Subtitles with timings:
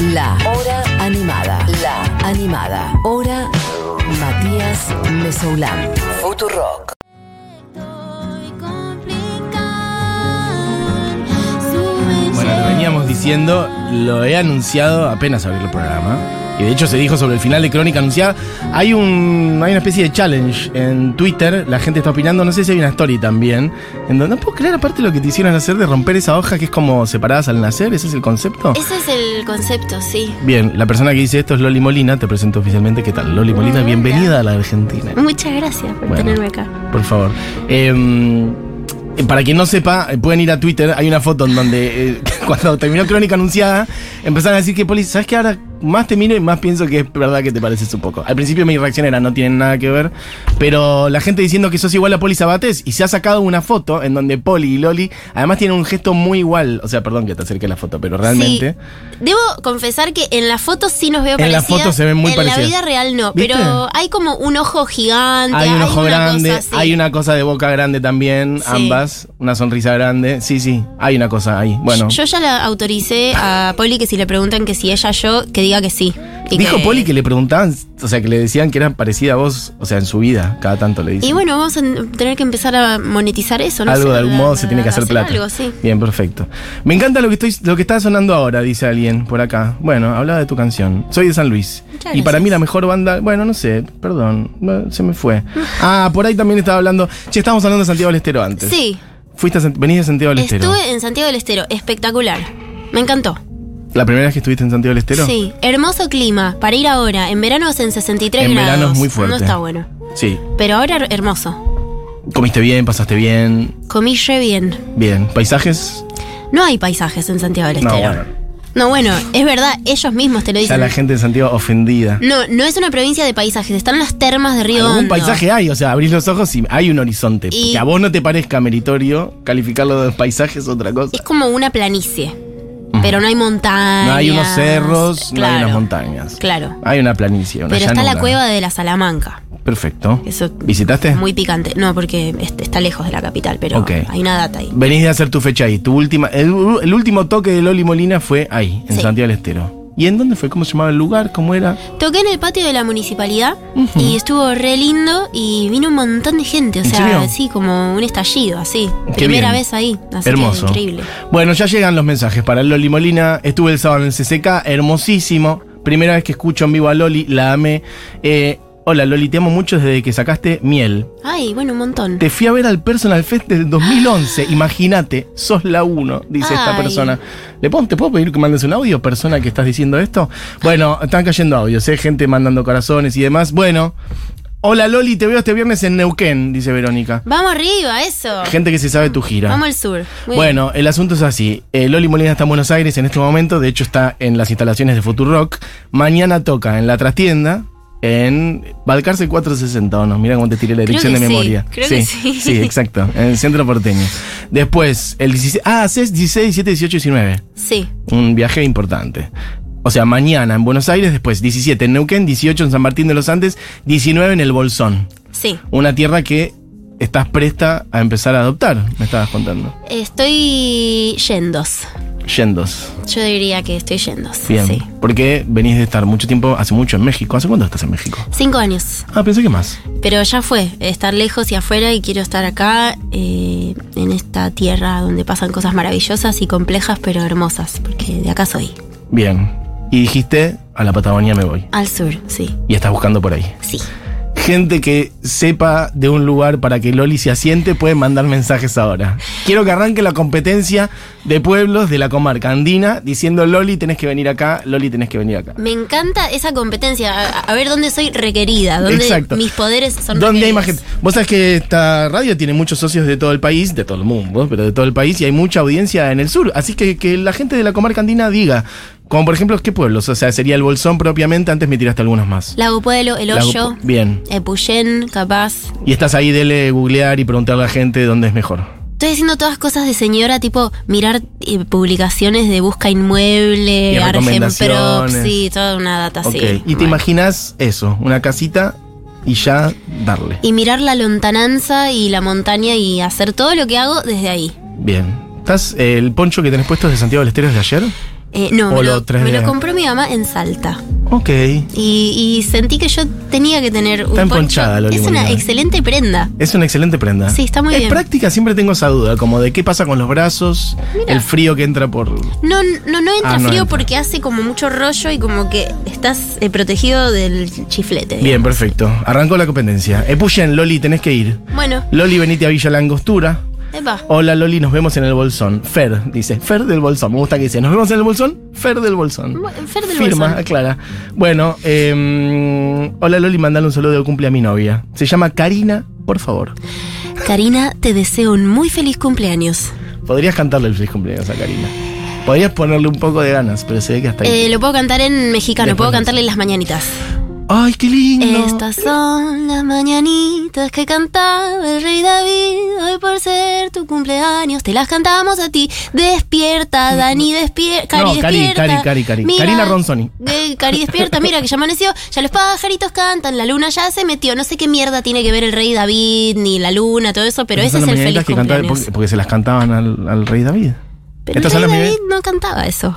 [0.00, 1.58] La Hora Animada.
[1.82, 2.92] La Animada.
[3.02, 3.48] Hora
[4.20, 5.90] Matías Mesoulán.
[6.22, 6.92] Futurock.
[12.32, 16.37] Bueno, lo veníamos diciendo, lo he anunciado apenas abrir el programa.
[16.58, 18.34] Y de hecho se dijo sobre el final de Crónica Anunciada.
[18.72, 22.64] Hay un hay una especie de challenge en Twitter, la gente está opinando, no sé
[22.64, 23.72] si hay una story también,
[24.08, 26.58] en donde no puedo creer aparte lo que te hicieron hacer de romper esa hoja
[26.58, 28.72] que es como separadas al nacer, ese es el concepto.
[28.76, 30.34] Ese es el concepto, sí.
[30.44, 33.02] Bien, la persona que dice esto es Loli Molina, te presento oficialmente.
[33.02, 33.34] ¿Qué tal?
[33.36, 33.84] Loli Molina, Hola.
[33.84, 35.12] bienvenida a la Argentina.
[35.16, 36.16] Muchas gracias por Bueno.
[36.16, 36.66] tenerme acá.
[36.90, 37.30] Por favor.
[37.68, 37.94] Eh,
[39.26, 40.94] para quien no sepa, eh, pueden ir a Twitter.
[40.96, 43.86] Hay una foto en donde, eh, cuando terminó Crónica Anunciada,
[44.24, 45.36] empezaron a decir que Poli, ¿sabes qué?
[45.36, 48.22] Ahora más te miro y más pienso que es verdad que te pareces un poco.
[48.26, 50.10] Al principio mi reacción era no tienen nada que ver,
[50.58, 53.62] pero la gente diciendo que sos igual a Poli Sabates y se ha sacado una
[53.62, 56.80] foto en donde Poli y Loli además tienen un gesto muy igual.
[56.82, 58.72] O sea, perdón que te acerque la foto, pero realmente.
[58.72, 59.18] Sí.
[59.20, 62.30] Debo confesar que en la foto sí nos veo En la foto se ven muy
[62.32, 62.60] En parecidas.
[62.60, 63.54] la vida real no, ¿Viste?
[63.54, 65.56] pero hay como un ojo gigante.
[65.56, 68.64] Hay un ojo grande, cosa hay una cosa de boca grande también, Sí.
[68.68, 70.40] ambas, una sonrisa grande.
[70.40, 71.76] Sí, sí, hay una cosa ahí.
[71.82, 72.08] Bueno.
[72.08, 75.62] Yo ya la autoricé a Poli que si le preguntan que si ella yo, que
[75.68, 76.14] diga que sí.
[76.50, 79.36] Y Dijo Poli que le preguntaban, o sea, que le decían que era parecida a
[79.36, 81.28] vos, o sea, en su vida, cada tanto le dicen.
[81.28, 83.92] Y bueno, vamos a tener que empezar a monetizar eso, ¿no?
[83.92, 85.30] algo sé, de algún modo se tiene que a hacer plata.
[85.30, 85.72] Algo, sí.
[85.82, 86.46] Bien, perfecto.
[86.84, 89.76] Me encanta lo que estoy, lo que está sonando ahora, dice alguien por acá.
[89.80, 91.04] Bueno, hablaba de tu canción.
[91.10, 91.84] Soy de San Luis.
[91.92, 95.42] Muchas Y para mí la mejor banda, bueno, no sé, perdón, se me fue.
[95.80, 97.08] Ah, por ahí también estaba hablando.
[97.30, 98.68] Che, estábamos hablando de Santiago del Estero antes.
[98.68, 98.98] Sí,
[99.36, 100.64] Fuiste a, venís de Santiago del Estero.
[100.64, 102.40] estuve en Santiago del Estero, espectacular.
[102.92, 103.38] Me encantó.
[103.94, 105.26] ¿La primera vez que estuviste en Santiago del Estero?
[105.26, 107.30] Sí, hermoso clima para ir ahora.
[107.30, 108.70] En verano hacen 63 En grados.
[108.70, 109.30] verano es muy fuerte.
[109.30, 109.86] No está bueno.
[110.14, 110.38] Sí.
[110.56, 111.56] Pero ahora hermoso.
[112.34, 112.84] ¿Comiste bien?
[112.84, 113.74] ¿Pasaste bien?
[113.88, 114.76] Comí re bien.
[114.96, 115.26] Bien.
[115.28, 116.04] ¿Paisajes?
[116.52, 118.08] No hay paisajes en Santiago del No, Estero.
[118.14, 118.38] bueno.
[118.74, 120.80] No, bueno, es verdad, ellos mismos te lo Ya dicen.
[120.80, 122.18] la gente de Santiago ofendida.
[122.22, 125.08] No, no es una provincia de paisajes, están las termas de Río Hondo.
[125.08, 127.48] paisaje hay, o sea, abrís los ojos y hay un horizonte.
[127.50, 131.10] Y- Que a vos no te parezca meritorio calificarlo de paisaje es otra cosa.
[131.12, 132.32] Es como una planicie.
[133.02, 134.06] Pero no hay montañas.
[134.08, 136.36] No hay unos cerros, no hay unas montañas.
[136.36, 136.76] Claro.
[136.84, 139.42] Hay una planicie, una Pero está la cueva de la Salamanca.
[139.64, 140.22] Perfecto.
[140.24, 141.14] Eso ¿Visitaste?
[141.14, 141.74] Muy picante.
[141.76, 144.70] No, porque est- está lejos de la capital, pero hay una data ahí.
[144.72, 145.78] Venís de hacer tu fecha ahí.
[145.78, 149.02] Tu última, el, el último toque de Loli Molina fue ahí, en Sí.
[149.02, 149.77] Santiago del Estero.
[149.98, 150.48] ¿Y en dónde fue?
[150.48, 151.32] ¿Cómo se llamaba el lugar?
[151.32, 151.76] ¿Cómo era?
[151.98, 153.56] Toqué en el patio de la municipalidad
[153.96, 156.78] y estuvo re lindo y vino un montón de gente.
[156.78, 157.28] O ¿En sea, serio?
[157.28, 158.88] sí, como un estallido, así.
[159.08, 159.60] Qué Primera bien.
[159.60, 159.98] vez ahí.
[160.12, 160.66] Así que Hermoso.
[160.68, 161.02] increíble.
[161.32, 163.40] Bueno, ya llegan los mensajes para Loli Molina.
[163.42, 165.60] Estuve el sábado en el CCK, hermosísimo.
[165.82, 167.82] Primera vez que escucho en vivo a Loli, la amé.
[168.22, 168.60] Eh,
[168.90, 171.04] hola Loli, te amo mucho desde que sacaste miel.
[171.22, 172.18] Ay, bueno, un montón.
[172.18, 174.46] Te fui a ver al Personal Fest del 2011.
[174.48, 177.18] Imagínate, sos la uno, dice esta persona.
[177.60, 180.30] ¿Le puedo, ¿Te puedo pedir que mandes un audio, persona que estás diciendo esto?
[180.62, 181.98] Bueno, están cayendo audios, ¿eh?
[181.98, 183.52] gente mandando corazones y demás.
[183.52, 183.94] Bueno,
[184.62, 187.20] hola Loli, te veo este viernes en Neuquén, dice Verónica.
[187.26, 188.42] Vamos arriba, eso.
[188.46, 189.50] Gente que se sabe tu gira.
[189.50, 190.04] Vamos al sur.
[190.26, 191.62] Muy Bueno, el asunto es así.
[191.74, 194.48] Eh, Loli Molina está en Buenos Aires en este momento, de hecho está en las
[194.48, 195.58] instalaciones de Futurock.
[195.90, 197.64] Mañana toca en la trastienda
[198.02, 200.18] en Balcarce 460, ¿o no?
[200.18, 201.64] Mira cómo te tiré la dirección de sí, memoria.
[201.70, 202.40] creo que sí.
[202.40, 204.06] Sí, exacto, en el centro porteño.
[204.50, 207.26] Después, el 16, ah, es 16, 17, 18, 19.
[207.26, 207.42] bien.
[207.54, 207.88] Sí.
[208.06, 209.30] Un viaje importante.
[209.82, 213.14] O sea, mañana en Buenos Aires, después 17 en Neuquén, 18 en San Martín de
[213.14, 215.08] los Andes, 19 en el Bolsón.
[215.32, 215.58] Sí.
[215.70, 216.52] Una tierra que
[216.98, 219.74] estás presta a empezar a adoptar, me estabas contando.
[219.88, 221.80] Estoy yendos.
[222.28, 222.88] Yendos.
[223.06, 224.38] Yo diría que estoy yendos.
[224.48, 224.66] Bien.
[224.66, 224.82] Sí.
[225.00, 227.36] Porque venís de estar mucho tiempo, hace mucho en México.
[227.36, 228.18] ¿Hace cuánto estás en México?
[228.30, 229.04] Cinco años.
[229.14, 229.78] Ah, pensé que más.
[230.02, 235.00] Pero ya fue, estar lejos y afuera y quiero estar acá, eh, en esta tierra
[235.00, 238.70] donde pasan cosas maravillosas y complejas, pero hermosas, porque de acá soy.
[239.10, 239.50] Bien.
[239.90, 241.64] Y dijiste, a la Patagonia me voy.
[241.72, 243.54] Al sur, sí, Y estás buscando por ahí.
[243.62, 243.78] sí.
[244.44, 249.18] Gente que sepa de un lugar para que Loli se asiente puede mandar mensajes ahora.
[249.44, 250.88] Quiero que arranque la competencia
[251.24, 255.18] de pueblos de la comarca andina diciendo Loli tenés que venir acá, Loli tenés que
[255.18, 255.52] venir acá.
[255.58, 259.36] Me encanta esa competencia, a, a ver dónde soy requerida, dónde Exacto.
[259.36, 260.82] mis poderes son ¿Dónde hay más gente?
[261.02, 264.04] Vos sabés que esta radio tiene muchos socios de todo el país, de todo el
[264.04, 266.50] mundo, pero de todo el país, y hay mucha audiencia en el sur.
[266.54, 268.64] Así que que la gente de la comarca andina diga,
[269.08, 270.08] como por ejemplo, ¿qué pueblos?
[270.08, 272.54] O sea, sería el Bolsón propiamente, antes me tiraste algunos más.
[272.56, 274.22] Lago Pueblo, El Lago Hoyo, Pu- Bien.
[274.30, 275.54] Epuyén, capaz.
[275.86, 278.60] Y estás ahí, dele googlear y preguntarle a la gente dónde es mejor.
[278.92, 285.50] Estoy haciendo todas cosas de señora, tipo mirar eh, publicaciones de busca inmueble, Argenprop, sí,
[285.54, 286.36] toda una data así.
[286.36, 286.62] ok.
[286.66, 288.74] Y te imaginas eso, una casita
[289.24, 289.72] y ya
[290.04, 290.38] darle.
[290.42, 294.52] Y mirar la lontananza y la montaña y hacer todo lo que hago desde ahí.
[294.78, 295.14] Bien.
[295.38, 297.82] ¿Estás, eh, el poncho que tenés puesto es de Santiago del Estero es de ayer?
[298.32, 300.78] Eh, no, ¿O me lo me compró mi mamá en Salta.
[301.10, 301.30] Ok.
[301.30, 301.64] Y,
[302.38, 304.34] y sentí que yo tenía que tener un Está poncho.
[304.36, 306.28] emponchada, Loli Es una excelente prenda.
[306.38, 307.30] Es una excelente prenda.
[307.30, 307.90] Sí, está muy es bien.
[307.90, 311.14] práctica, siempre tengo esa duda, como de qué pasa con los brazos, Mira.
[311.14, 312.10] el frío que entra por...
[312.44, 313.64] No, no, no entra Ah, no frío entra.
[313.78, 318.16] porque hace como mucho rollo y como que estás eh, protegido del chiflete.
[318.18, 318.90] Bien, perfecto.
[319.06, 320.04] Arrancó la competencia.
[320.06, 321.38] Epushen, Loli, tenés que ir.
[321.54, 323.40] Bueno, Loli, venite a Villa Langostura.
[323.72, 324.00] Epa.
[324.08, 325.62] Hola Loli, nos vemos en el Bolsón.
[325.62, 326.40] Fer, dice.
[326.40, 327.12] Fer del Bolsón.
[327.12, 327.60] Me gusta que dice.
[327.60, 328.38] Nos vemos en el Bolsón.
[328.52, 329.40] Fer del Bolsón.
[329.66, 330.38] Fer del Firma, Bolsón.
[330.40, 330.78] aclara.
[331.14, 334.84] Bueno, eh, hola Loli, mandale un saludo de cumple a mi novia.
[334.94, 336.54] Se llama Karina, por favor.
[337.26, 339.72] Karina, te deseo un muy feliz cumpleaños.
[340.06, 341.68] Podrías cantarle el feliz cumpleaños a Karina.
[342.24, 344.30] Podrías ponerle un poco de ganas, pero se ve que hasta ahí.
[344.30, 346.84] Eh, lo puedo cantar en mexicano, Después puedo cantarle las mañanitas.
[347.50, 348.44] ¡Ay, qué lindo!
[348.46, 352.58] Estas son las mañanitas que cantaba el rey David.
[352.82, 355.70] Hoy por ser tu cumpleaños, te las cantamos a ti.
[355.94, 357.98] Despierta, Dani, despierta.
[358.02, 358.66] No, Cari, Cari, despierta.
[358.66, 359.24] Cari, Cari, Cari.
[359.24, 360.10] Mira, Karina Ronzoni.
[360.26, 361.90] eh, Cari, despierta, mira que ya amaneció.
[362.12, 364.34] Ya los pajaritos cantan, la luna ya se metió.
[364.36, 367.46] No sé qué mierda tiene que ver el rey David, ni la luna, todo eso,
[367.46, 368.68] pero ese es el feliz cantaba- cumpleaños.
[368.78, 370.72] porque, porque se las cantaban al, al rey David.
[371.24, 372.94] Pero el rey David no cantaba eso.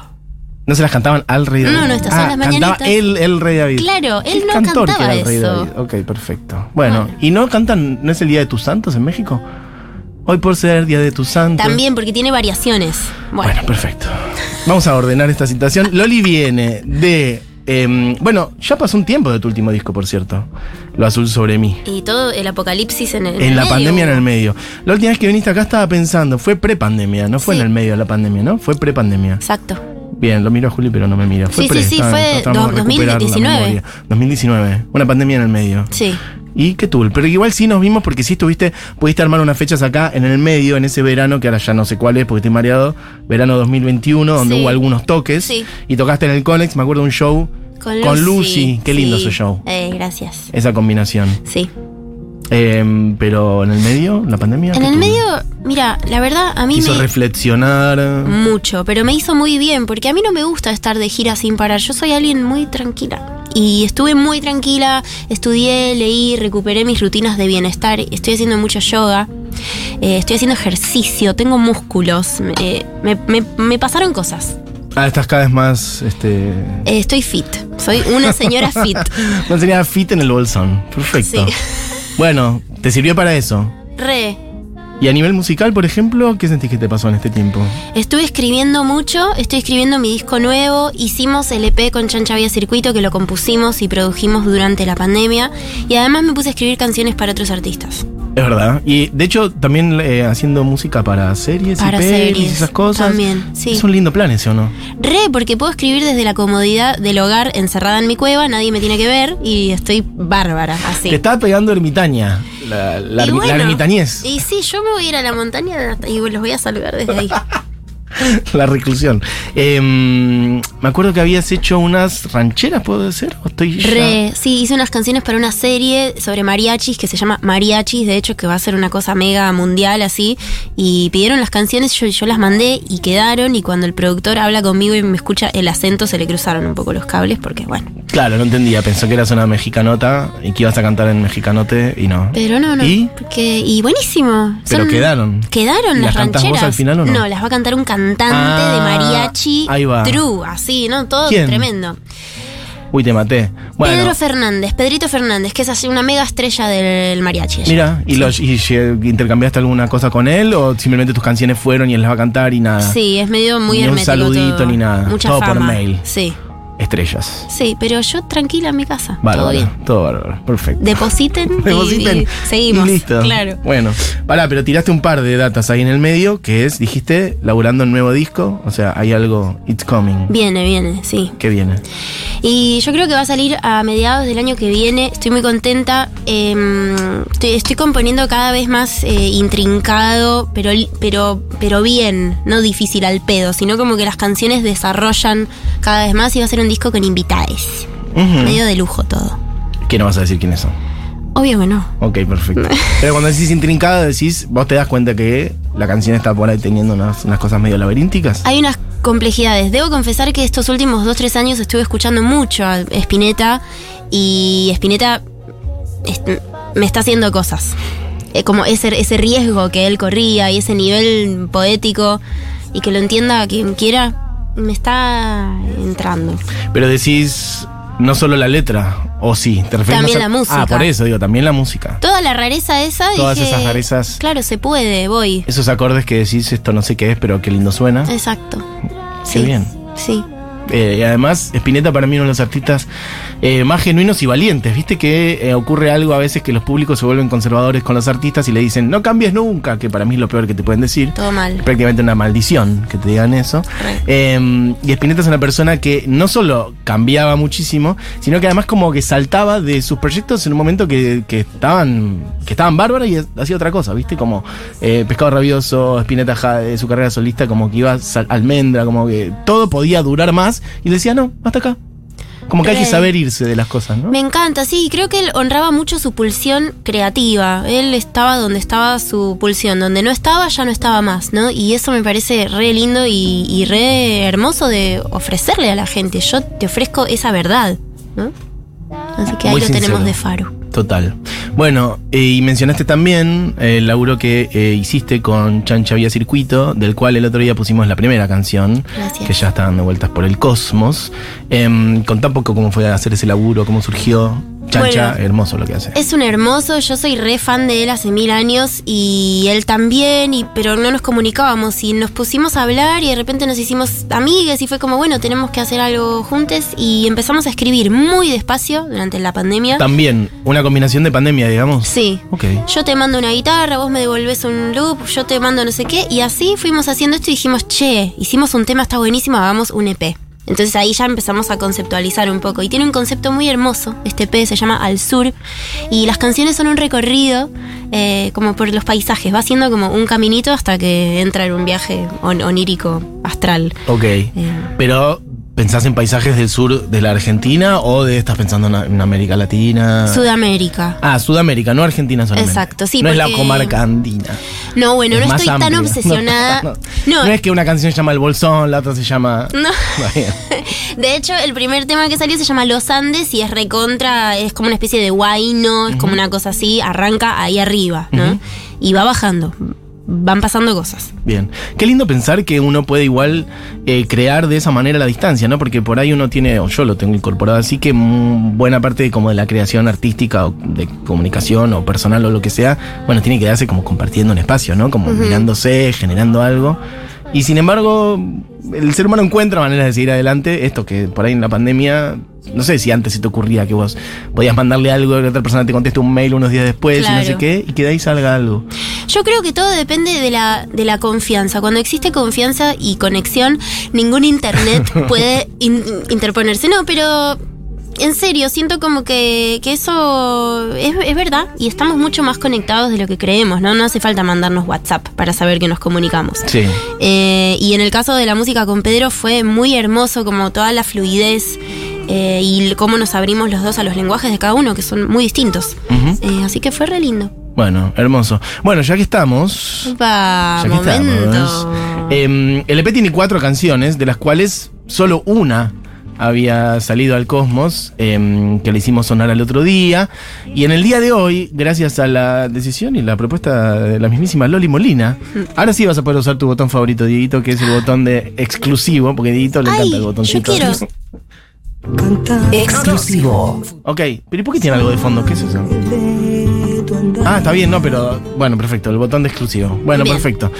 [0.71, 1.77] No se las cantaban al rey David.
[1.77, 2.87] No, no, estas son Ah, las cantaba mañanitas.
[2.87, 3.79] él, el rey David.
[3.79, 5.47] Claro, ¿Qué él no cantor que cantaba era el rey eso.
[5.65, 5.69] David?
[5.77, 6.69] Ok, perfecto.
[6.73, 7.17] Bueno, Bueno.
[7.19, 9.41] ¿y no cantan, no es el Día de tus Santos en México?
[10.25, 11.65] Hoy por ser Día de tus Santos.
[11.65, 12.97] También, porque tiene variaciones.
[13.33, 14.05] Bueno, Bueno, perfecto.
[14.65, 15.89] Vamos a ordenar esta situación.
[15.91, 17.41] Loli viene de...
[17.65, 20.45] em, bueno, ya pasó un tiempo de tu último disco, por cierto.
[20.95, 21.81] Lo azul sobre mí.
[21.85, 23.69] y todo el apocalipsis en el En la medio.
[23.75, 24.55] pandemia en el medio.
[24.85, 27.61] La última vez que viniste acá estaba pensando, fue pre-pandemia, no fue Sí.
[27.61, 28.57] en el medio de la pandemia, ¿no?
[28.57, 29.33] Fue pre-pandemia.
[29.35, 29.75] Exacto.
[30.21, 31.49] Bien, lo miro a Juli, pero no me mira.
[31.49, 33.59] Fue Sí, pre, sí, sí, fue tratamos de do- recuperar la 2019.
[33.59, 33.83] memoria.
[34.07, 35.85] 2019, una pandemia en el medio.
[35.89, 36.13] Sí.
[36.53, 37.09] ¿Y qué tuvo?
[37.11, 40.37] Pero igual sí nos vimos porque sí estuviste, pudiste armar unas fechas acá en el
[40.37, 42.93] medio, en ese verano, que ahora ya no sé cuál es porque estoy mareado,
[43.27, 44.61] verano 2021, donde Sí.
[44.61, 45.43] hubo algunos toques.
[45.45, 45.65] Sí.
[45.87, 47.49] Y tocaste en el Conex, me acuerdo un show
[47.81, 48.79] Con Lucy.
[48.83, 49.23] Qué lindo Sí.
[49.27, 49.63] ese show.
[49.65, 50.49] Eh, gracias.
[50.53, 51.27] Esa combinación.
[51.45, 51.67] Sí.
[52.53, 54.73] Em, pero en el medio, la pandemia.
[54.73, 55.23] En ¿qué el medio,
[55.63, 56.99] mira, la verdad, a mí Hizo me.
[56.99, 57.97] reflexionar.
[58.27, 61.37] Mucho, pero me hizo muy bien, porque a mí no me gusta estar de gira
[61.37, 61.79] sin parar.
[61.79, 63.37] Yo soy alguien muy tranquila.
[63.53, 67.99] Y estuve muy tranquila, estudié, leí, recuperé mis rutinas de bienestar.
[67.99, 69.27] Estoy haciendo mucho yoga,
[70.01, 72.41] eh, estoy haciendo ejercicio, tengo músculos.
[72.59, 74.57] eh, me, me- me pasaron cosas.
[74.95, 76.01] Ah, estás cada vez más.
[76.01, 76.49] Este.
[76.49, 77.45] Eh, estoy fit,
[77.77, 78.97] soy una señora fit.
[79.49, 80.83] No sería fit en el bolsón.
[80.93, 81.45] Perfecto.
[81.47, 81.53] Sí.
[82.17, 83.71] Bueno, te sirvió para eso.
[83.97, 84.37] Re.
[85.01, 87.59] Y a nivel musical, por ejemplo, ¿qué sentís que te pasó en este tiempo?
[87.95, 92.93] Estuve escribiendo mucho, estoy escribiendo mi disco nuevo, hicimos el EP con Chancha Vía Circuito
[92.93, 95.49] que lo compusimos y produjimos durante la pandemia
[95.89, 98.05] y además me puse a escribir canciones para otros artistas.
[98.35, 98.81] Es verdad.
[98.85, 102.69] Y de hecho, también eh, haciendo música para series Para y pelis y series, esas
[102.69, 103.07] cosas.
[103.09, 103.71] también, sí.
[103.71, 104.71] Es un lindo plan ese, ¿o no?
[104.99, 108.79] Re, porque puedo escribir desde la comodidad del hogar encerrada en mi cueva, nadie me
[108.79, 111.09] tiene que ver y estoy bárbara, así.
[111.09, 112.41] Te estaba pegando ermitaña.
[112.67, 114.23] La, la, Y ermitañez.
[114.23, 116.95] Y sí, yo me voy a ir a la montaña y los voy a saludar
[116.95, 117.29] desde ahí.
[118.53, 119.21] La reclusión.
[119.55, 123.37] Em, me acuerdo que habías hecho unas rancheras, ¿puede ser?
[123.43, 127.17] ¿O estoy ya- Re, sí, hice unas canciones para una serie sobre mariachis que se
[127.17, 130.37] llama Mariachis, de hecho que va a ser una cosa mega mundial así.
[130.75, 133.55] Y pidieron las canciones, yo, yo las mandé y quedaron.
[133.55, 136.75] Y cuando el productor habla conmigo y me escucha el acento, se le cruzaron un
[136.75, 137.89] poco los cables porque, bueno.
[138.07, 138.81] Claro, no entendía.
[138.81, 142.29] Pensó que eras una mexicanota y que ibas a cantar en mexicanote y no.
[142.33, 142.83] Pero no, no.
[142.85, 143.09] ¿Y?
[143.17, 144.59] Porque, y buenísimo.
[144.67, 145.39] Pero quedaron.
[145.49, 146.63] Quedaron ¿Y las las cantás vos rancheras.
[146.67, 147.27] al final o no?
[147.27, 150.03] las va a cantar un cantante Ah, de mariachi ahí va.
[150.03, 151.05] true, así, ¿no?
[151.07, 151.47] Todo ¿Quién?
[151.47, 151.97] tremendo.
[152.93, 153.49] Uy, te maté.
[153.77, 157.63] Bueno, Pedro Fernández, Pedrito Fernández, que es así una mega estrella del mariachi.
[157.67, 161.89] mira, ¿y, los- y lle- intercambiaste alguna cosa con él o simplemente tus canciones fueron
[161.89, 162.81] y él las va a cantar y nada?
[162.81, 164.65] Sí, es medio muy Ni un saludito todo.
[164.65, 165.07] ni nada.
[165.07, 165.99] Mucha Todo por mail.
[166.03, 166.33] Sí,
[166.81, 167.45] Estrellas.
[167.49, 169.19] sí, pero yo tranquila en mi casa.
[169.21, 169.69] todo bien.
[169.85, 170.45] Todo bárbaro.
[170.45, 170.83] Perfecto.
[170.83, 172.87] Depositen, y- Depositen y, seguimos.
[172.87, 173.21] y listo.
[173.21, 173.57] Claro.
[173.63, 173.91] Bueno,
[174.25, 177.83] pará, pero tiraste un par de datas ahí en el medio, que es, dijiste, laburando
[177.83, 178.61] en nuevo disco.
[178.65, 180.27] O sea, hay algo, it's coming.
[180.29, 181.31] Viene, viene, sí.
[181.39, 181.75] ¿Qué viene?
[182.41, 185.11] Y yo creo que va a salir a mediados del año que viene.
[185.13, 186.09] Estoy muy contenta.
[186.25, 186.95] Em,
[187.31, 193.21] estoy, estoy componiendo cada vez más eh, intrincado, pero, pero, pero bien, no difícil al
[193.21, 195.47] pedo, sino como que las canciones desarrollan
[195.81, 197.87] cada vez más y va a ser un disco con invitades.
[198.15, 199.37] Medio de lujo todo.
[199.87, 200.71] ¿Qué no vas a decir quiénes son?
[201.33, 201.85] Obvio que no.
[201.99, 202.67] Ok, perfecto.
[203.01, 206.57] Pero cuando decís intrincado, decís, vos te das cuenta que la canción está por ahí
[206.57, 208.41] teniendo unas, unas cosas medio laberínticas.
[208.45, 209.71] Hay unas complejidades.
[209.71, 213.61] Debo confesar que estos últimos 2-3 años estuve escuchando mucho a Spinetta
[214.09, 215.21] y Spinetta
[216.05, 216.27] est-
[216.75, 217.75] me está haciendo cosas.
[218.33, 222.19] Eh, como ese, ese riesgo que él corría y ese nivel poético
[222.73, 226.33] y que lo entienda quien quiera, me está entrando.
[226.73, 227.67] Pero decís
[227.99, 230.61] no solo la letra, o sí, te refieres También a- la música.
[230.63, 231.99] Ah, por eso digo, también la música.
[231.99, 233.09] Toda la rareza esa.
[233.15, 234.15] Todas dije, esas rarezas.
[234.19, 235.43] Claro, se puede, voy.
[235.47, 238.03] Esos acordes que decís, esto no sé qué es, pero qué lindo suena.
[238.11, 238.57] Exacto.
[239.31, 239.67] Qué bien.
[239.95, 240.23] Sí.
[240.71, 242.87] Eh, y además, Spinetta para mí uno de los artistas
[243.41, 244.75] eh, más genuinos y valientes.
[244.75, 248.07] Viste que eh, ocurre algo a veces que los públicos se vuelven conservadores con los
[248.07, 250.63] artistas y le dicen, no cambies nunca, que para mí es lo peor que te
[250.63, 251.13] pueden decir.
[251.13, 251.55] Todo mal.
[251.63, 253.61] Prácticamente una maldición que te digan eso.
[254.07, 258.91] Eh, y Spinetta es una persona que no solo cambiaba muchísimo, sino que además como
[258.91, 263.17] que saltaba de sus proyectos en un momento que, que estaban que estaban bárbaros y
[263.39, 264.15] hacía otra cosa, ¿viste?
[264.17, 264.43] Como
[264.81, 266.35] eh, Pescado Rabioso, Spinetta
[266.77, 270.89] su carrera solista, como que iba sal- almendra, como que todo podía durar más y
[270.89, 271.77] le decía, no, hasta acá.
[272.47, 274.09] Como que hay que saber irse de las cosas, ¿no?
[274.09, 277.63] Me encanta, sí, creo que él honraba mucho su pulsión creativa.
[277.65, 281.49] Él estaba donde estaba su pulsión, donde no estaba ya no estaba más, ¿no?
[281.49, 286.19] Y eso me parece re lindo y, y re hermoso de ofrecerle a la gente.
[286.19, 287.77] Yo te ofrezco esa verdad,
[288.17, 288.33] ¿no?
[289.17, 289.85] Así que ahí Muy lo sincero.
[289.85, 290.53] tenemos de faro.
[290.71, 291.13] Total.
[291.55, 296.73] Bueno, eh, y mencionaste también eh, el laburo que eh, hiciste con Chancha Vía Circuito,
[296.73, 299.27] del cual el otro día pusimos la primera canción, Gracias.
[299.27, 301.11] que ya está dando vueltas por el cosmos.
[301.49, 304.41] Em, contá un poco cómo fue hacer ese laburo, cómo surgió.
[304.69, 305.91] Chancha, Bueno, hermoso lo que hace.
[305.95, 310.33] Es un hermoso, yo soy re fan de él hace mil años y él también,
[310.33, 314.05] y, pero no nos comunicábamos y nos pusimos a hablar y de repente nos hicimos
[314.09, 318.29] amigues y fue como, bueno, tenemos que hacer algo juntos y empezamos a escribir muy
[318.29, 319.77] despacio durante la pandemia.
[319.77, 321.87] También una combinación de pandemia, digamos.
[321.87, 322.19] Sí.
[322.31, 322.45] Ok.
[322.67, 325.85] Yo te mando una guitarra, vos me devolvés un loop, yo te mando no sé
[325.85, 329.71] qué, y así fuimos haciendo esto y dijimos, che, hicimos un tema, está buenísimo, hagamos
[329.71, 330.15] un EP.
[330.47, 332.61] Entonces ahí ya empezamos a conceptualizar un poco.
[332.61, 333.95] Y tiene un concepto muy hermoso.
[334.05, 335.33] Este EP se llama Al Sur.
[335.91, 337.49] Y las canciones son un recorrido
[337.91, 339.33] eh, como por los paisajes.
[339.33, 343.73] Va haciendo como un caminito hasta que entra en un viaje on- onírico astral.
[343.87, 344.03] Ok.
[344.03, 344.31] Eh,
[344.77, 345.21] Pero,
[345.61, 349.37] ¿pensás en paisajes del sur de la Argentina o de estás pensando en, en América
[349.37, 350.07] Latina?
[350.11, 350.97] Sudamérica.
[351.03, 352.49] Ah, Sudamérica, no Argentina solamente.
[352.49, 354.35] Exacto, sí, No es la comarca andina.
[354.75, 356.63] No, bueno, Es no estoy tan obsesionada.
[356.63, 356.73] No,
[357.05, 357.25] no.
[357.25, 359.49] Es que una canción se llama El Bolsón, la otra se llama.
[359.53, 359.69] No.
[360.97, 364.53] De hecho, el primer tema que salió se llama Los Andes y es recontra, es
[364.53, 368.39] como una especie de guayno, es como una cosa así, arranca ahí arriba, ¿no?
[368.79, 369.53] Y va bajando,
[370.07, 371.13] van pasando cosas.
[371.25, 371.49] Bien.
[371.77, 373.45] Qué lindo pensar que uno puede igual
[373.85, 375.57] eh, crear de esa manera la distancia, ¿no?
[375.59, 379.03] Porque por ahí uno tiene, o yo lo tengo incorporado así, que mm, buena parte
[379.03, 382.77] de, como de la creación artística o de comunicación o personal o lo que sea,
[383.05, 384.89] bueno, tiene que darse como compartiendo un espacio, ¿no?
[384.89, 386.77] Como mirándose, generando algo.
[387.33, 388.19] Y sin embargo,
[388.73, 390.65] el ser humano encuentra maneras de seguir adelante.
[390.65, 392.17] Esto que por ahí en la pandemia,
[392.53, 393.97] no sé si antes se te ocurría que vos
[394.35, 397.11] podías mandarle algo y que otra persona te conteste un mail unos días después y
[397.11, 398.65] no sé qué, y que de ahí salga algo.
[399.07, 401.61] Yo creo que todo depende de la, de la confianza.
[401.61, 403.59] Cuando existe confianza y conexión,
[403.93, 406.67] ningún internet puede in- interponerse.
[406.67, 407.37] No, pero
[407.99, 412.91] en serio, siento como que, que eso es, es verdad y estamos mucho más conectados
[412.91, 413.75] de lo que creemos, ¿no?
[413.75, 416.39] No hace falta mandarnos WhatsApp para saber que nos comunicamos.
[416.47, 416.63] Sí.
[416.99, 420.71] Eh, y en el caso de la música con Pedro fue muy hermoso, como toda
[420.71, 421.59] la fluidez
[422.07, 425.07] eh, y cómo nos abrimos los dos a los lenguajes de cada uno, que son
[425.07, 425.75] muy distintos.
[426.21, 427.31] Eh, así que fue re lindo.
[427.55, 428.39] Bueno, hermoso.
[428.63, 429.93] Bueno, ya que estamos.
[429.97, 431.25] Pa, ya que momento.
[431.25, 431.67] estamos.
[432.09, 435.73] em, el EP tiene cuatro canciones, de las cuales solo una
[436.21, 440.09] había salido al cosmos, em, que le hicimos sonar al otro día.
[440.53, 444.07] Y en el día de hoy, gracias a la decisión y la propuesta de la
[444.07, 445.17] mismísima Loli Molina,
[445.55, 448.33] ahora sí vas a poder usar tu botón favorito, Dieguito, que es el botón de
[448.37, 450.51] exclusivo, porque a Dieguito le Ay, encanta el yo botoncito.
[450.51, 450.71] quiero.
[452.51, 453.61] Exclusivo.
[453.83, 455.25] Ok, pero ¿y por qué tiene algo de fondo?
[455.25, 455.67] ¿Qué es eso?
[457.25, 459.79] Ah, está bien, no, pero bueno, perfecto, el botón de exclusivo.
[459.83, 460.15] Bueno, Bien.
[460.15, 460.51] perfecto.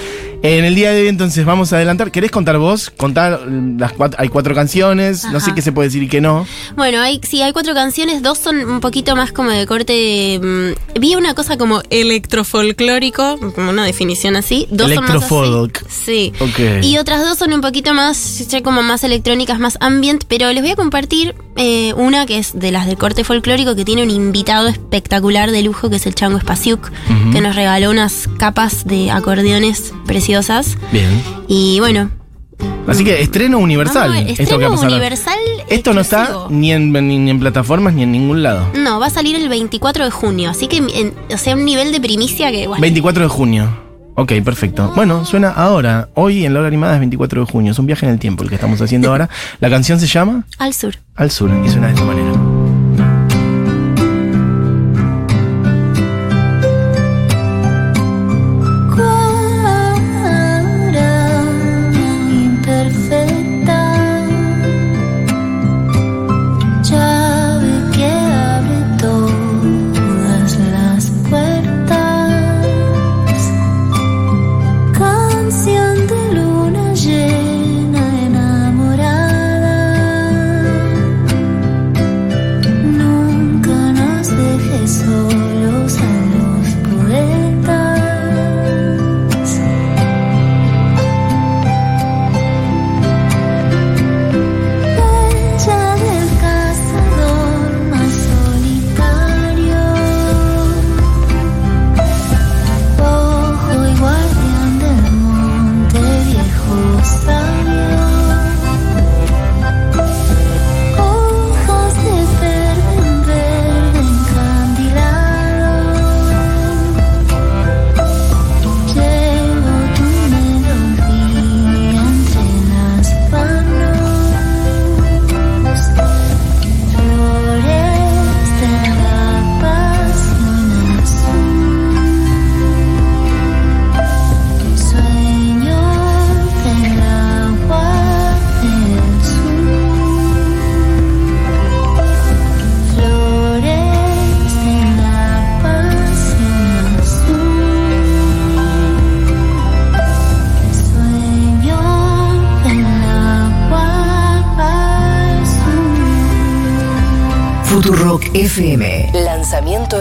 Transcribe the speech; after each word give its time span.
En 0.42 0.64
el 0.64 0.74
día 0.74 0.90
de 0.90 1.02
hoy 1.02 1.08
entonces 1.08 1.44
vamos 1.44 1.72
a 1.72 1.76
adelantar. 1.76 2.10
¿Querés 2.10 2.32
contar 2.32 2.58
vos? 2.58 2.90
Contar 2.90 3.42
las 3.46 3.92
cuatro, 3.92 4.20
hay 4.20 4.28
cuatro 4.28 4.56
canciones, 4.56 5.24
no 5.26 5.38
sé 5.38 5.54
qué 5.54 5.62
se 5.62 5.70
puede 5.70 5.86
decir 5.88 6.02
y 6.02 6.08
qué 6.08 6.20
no. 6.20 6.44
Bueno, 6.76 7.00
hay, 7.00 7.20
sí, 7.22 7.42
hay 7.42 7.52
cuatro 7.52 7.74
canciones, 7.74 8.22
dos 8.22 8.38
son 8.38 8.56
un 8.56 8.80
poquito 8.80 9.14
más 9.14 9.30
como 9.30 9.50
de 9.50 9.66
corte. 9.68 10.40
mm, 10.42 10.98
vi 11.00 11.14
una 11.14 11.34
cosa 11.34 11.56
como 11.56 11.80
electrofolclórico, 11.90 13.38
como 13.54 13.70
una 13.70 13.84
definición 13.84 14.34
así. 14.34 14.66
Dos 14.70 14.92
son 14.92 15.04
más 15.04 15.22
así. 15.22 15.70
Sí. 15.88 16.32
Ok. 16.40 16.82
Y 16.82 16.98
otras 16.98 17.22
dos 17.22 17.38
son 17.38 17.52
un 17.52 17.60
poquito 17.60 17.94
más, 17.94 18.48
ya 18.48 18.62
como 18.62 18.82
más 18.82 19.04
electrónicas, 19.04 19.60
más 19.60 19.78
ambient, 19.80 20.24
pero 20.26 20.50
les 20.52 20.62
voy 20.62 20.72
a 20.72 20.76
compartir 20.76 21.36
eh, 21.54 21.94
una 21.94 22.26
que 22.26 22.38
es 22.38 22.58
de 22.58 22.72
las 22.72 22.86
del 22.86 22.96
corte 22.98 23.22
folclórico, 23.22 23.76
que 23.76 23.84
tiene 23.84 24.02
un 24.02 24.10
invitado 24.10 24.66
espectacular 24.66 25.52
de 25.52 25.62
lujo, 25.62 25.88
que 25.88 25.96
es 25.96 26.06
el 26.06 26.16
Chango 26.16 26.31
Spasiuk, 26.40 26.90
Ujú. 27.10 27.30
que 27.32 27.40
nos 27.40 27.54
regaló 27.54 27.90
unas 27.90 28.28
capas 28.38 28.84
de 28.86 29.10
acordeones 29.10 29.92
preciosas. 30.06 30.76
Bien. 30.92 31.22
Y 31.48 31.78
bueno. 31.80 32.10
Así 32.86 33.04
que 33.04 33.20
estreno 33.22 33.58
universal. 33.58 34.12
esto 34.14 34.26
que 34.36 34.42
estreno 34.42 34.60
va 34.60 34.66
a 34.66 34.70
pasar. 34.70 34.90
universal. 34.90 35.38
Esto 35.68 35.94
no 35.94 36.00
está 36.00 36.30
ni 36.48 36.72
en, 36.72 36.92
ni, 36.92 37.18
ni 37.18 37.30
en 37.30 37.40
plataformas 37.40 37.92
ni 37.94 38.02
en 38.04 38.12
ningún 38.12 38.42
lado. 38.42 38.68
No, 38.76 39.00
va 39.00 39.06
a 39.06 39.10
salir 39.10 39.34
el 39.36 39.48
24 39.48 40.04
de 40.04 40.10
junio, 40.10 40.50
así 40.50 40.68
que, 40.68 40.76
en- 40.78 41.12
o 41.32 41.38
sea, 41.38 41.54
un 41.56 41.64
nivel 41.64 41.90
de 41.92 42.00
primicia 42.00 42.50
que, 42.52 42.66
bueno, 42.68 42.80
24 42.80 43.22
de 43.24 43.28
junio. 43.28 43.78
Ok, 44.14 44.32
perfecto. 44.44 44.92
Bueno, 44.94 45.24
suena 45.24 45.48
ahora. 45.50 46.10
Hoy 46.14 46.44
en 46.44 46.52
la 46.54 46.60
hora 46.60 46.68
animada 46.68 46.92
es 46.94 46.98
24 47.00 47.46
de 47.46 47.50
junio. 47.50 47.72
Es 47.72 47.78
un 47.78 47.86
viaje 47.86 48.04
en 48.04 48.12
el 48.12 48.18
tiempo 48.18 48.42
el 48.44 48.48
que 48.50 48.56
estamos 48.56 48.80
haciendo 48.82 49.08
ahora. 49.10 49.28
La 49.58 49.70
canción 49.70 49.98
se 49.98 50.06
llama 50.06 50.44
al 50.58 50.74
sur. 50.74 50.94
Al 51.16 51.30
Sur 51.30 51.50
y 51.64 51.68
suena 51.70 51.86
de 51.88 51.94
esta 51.94 52.04
manera. 52.04 52.51
FM. 158.62 159.12
Lanzamiento 159.24 160.00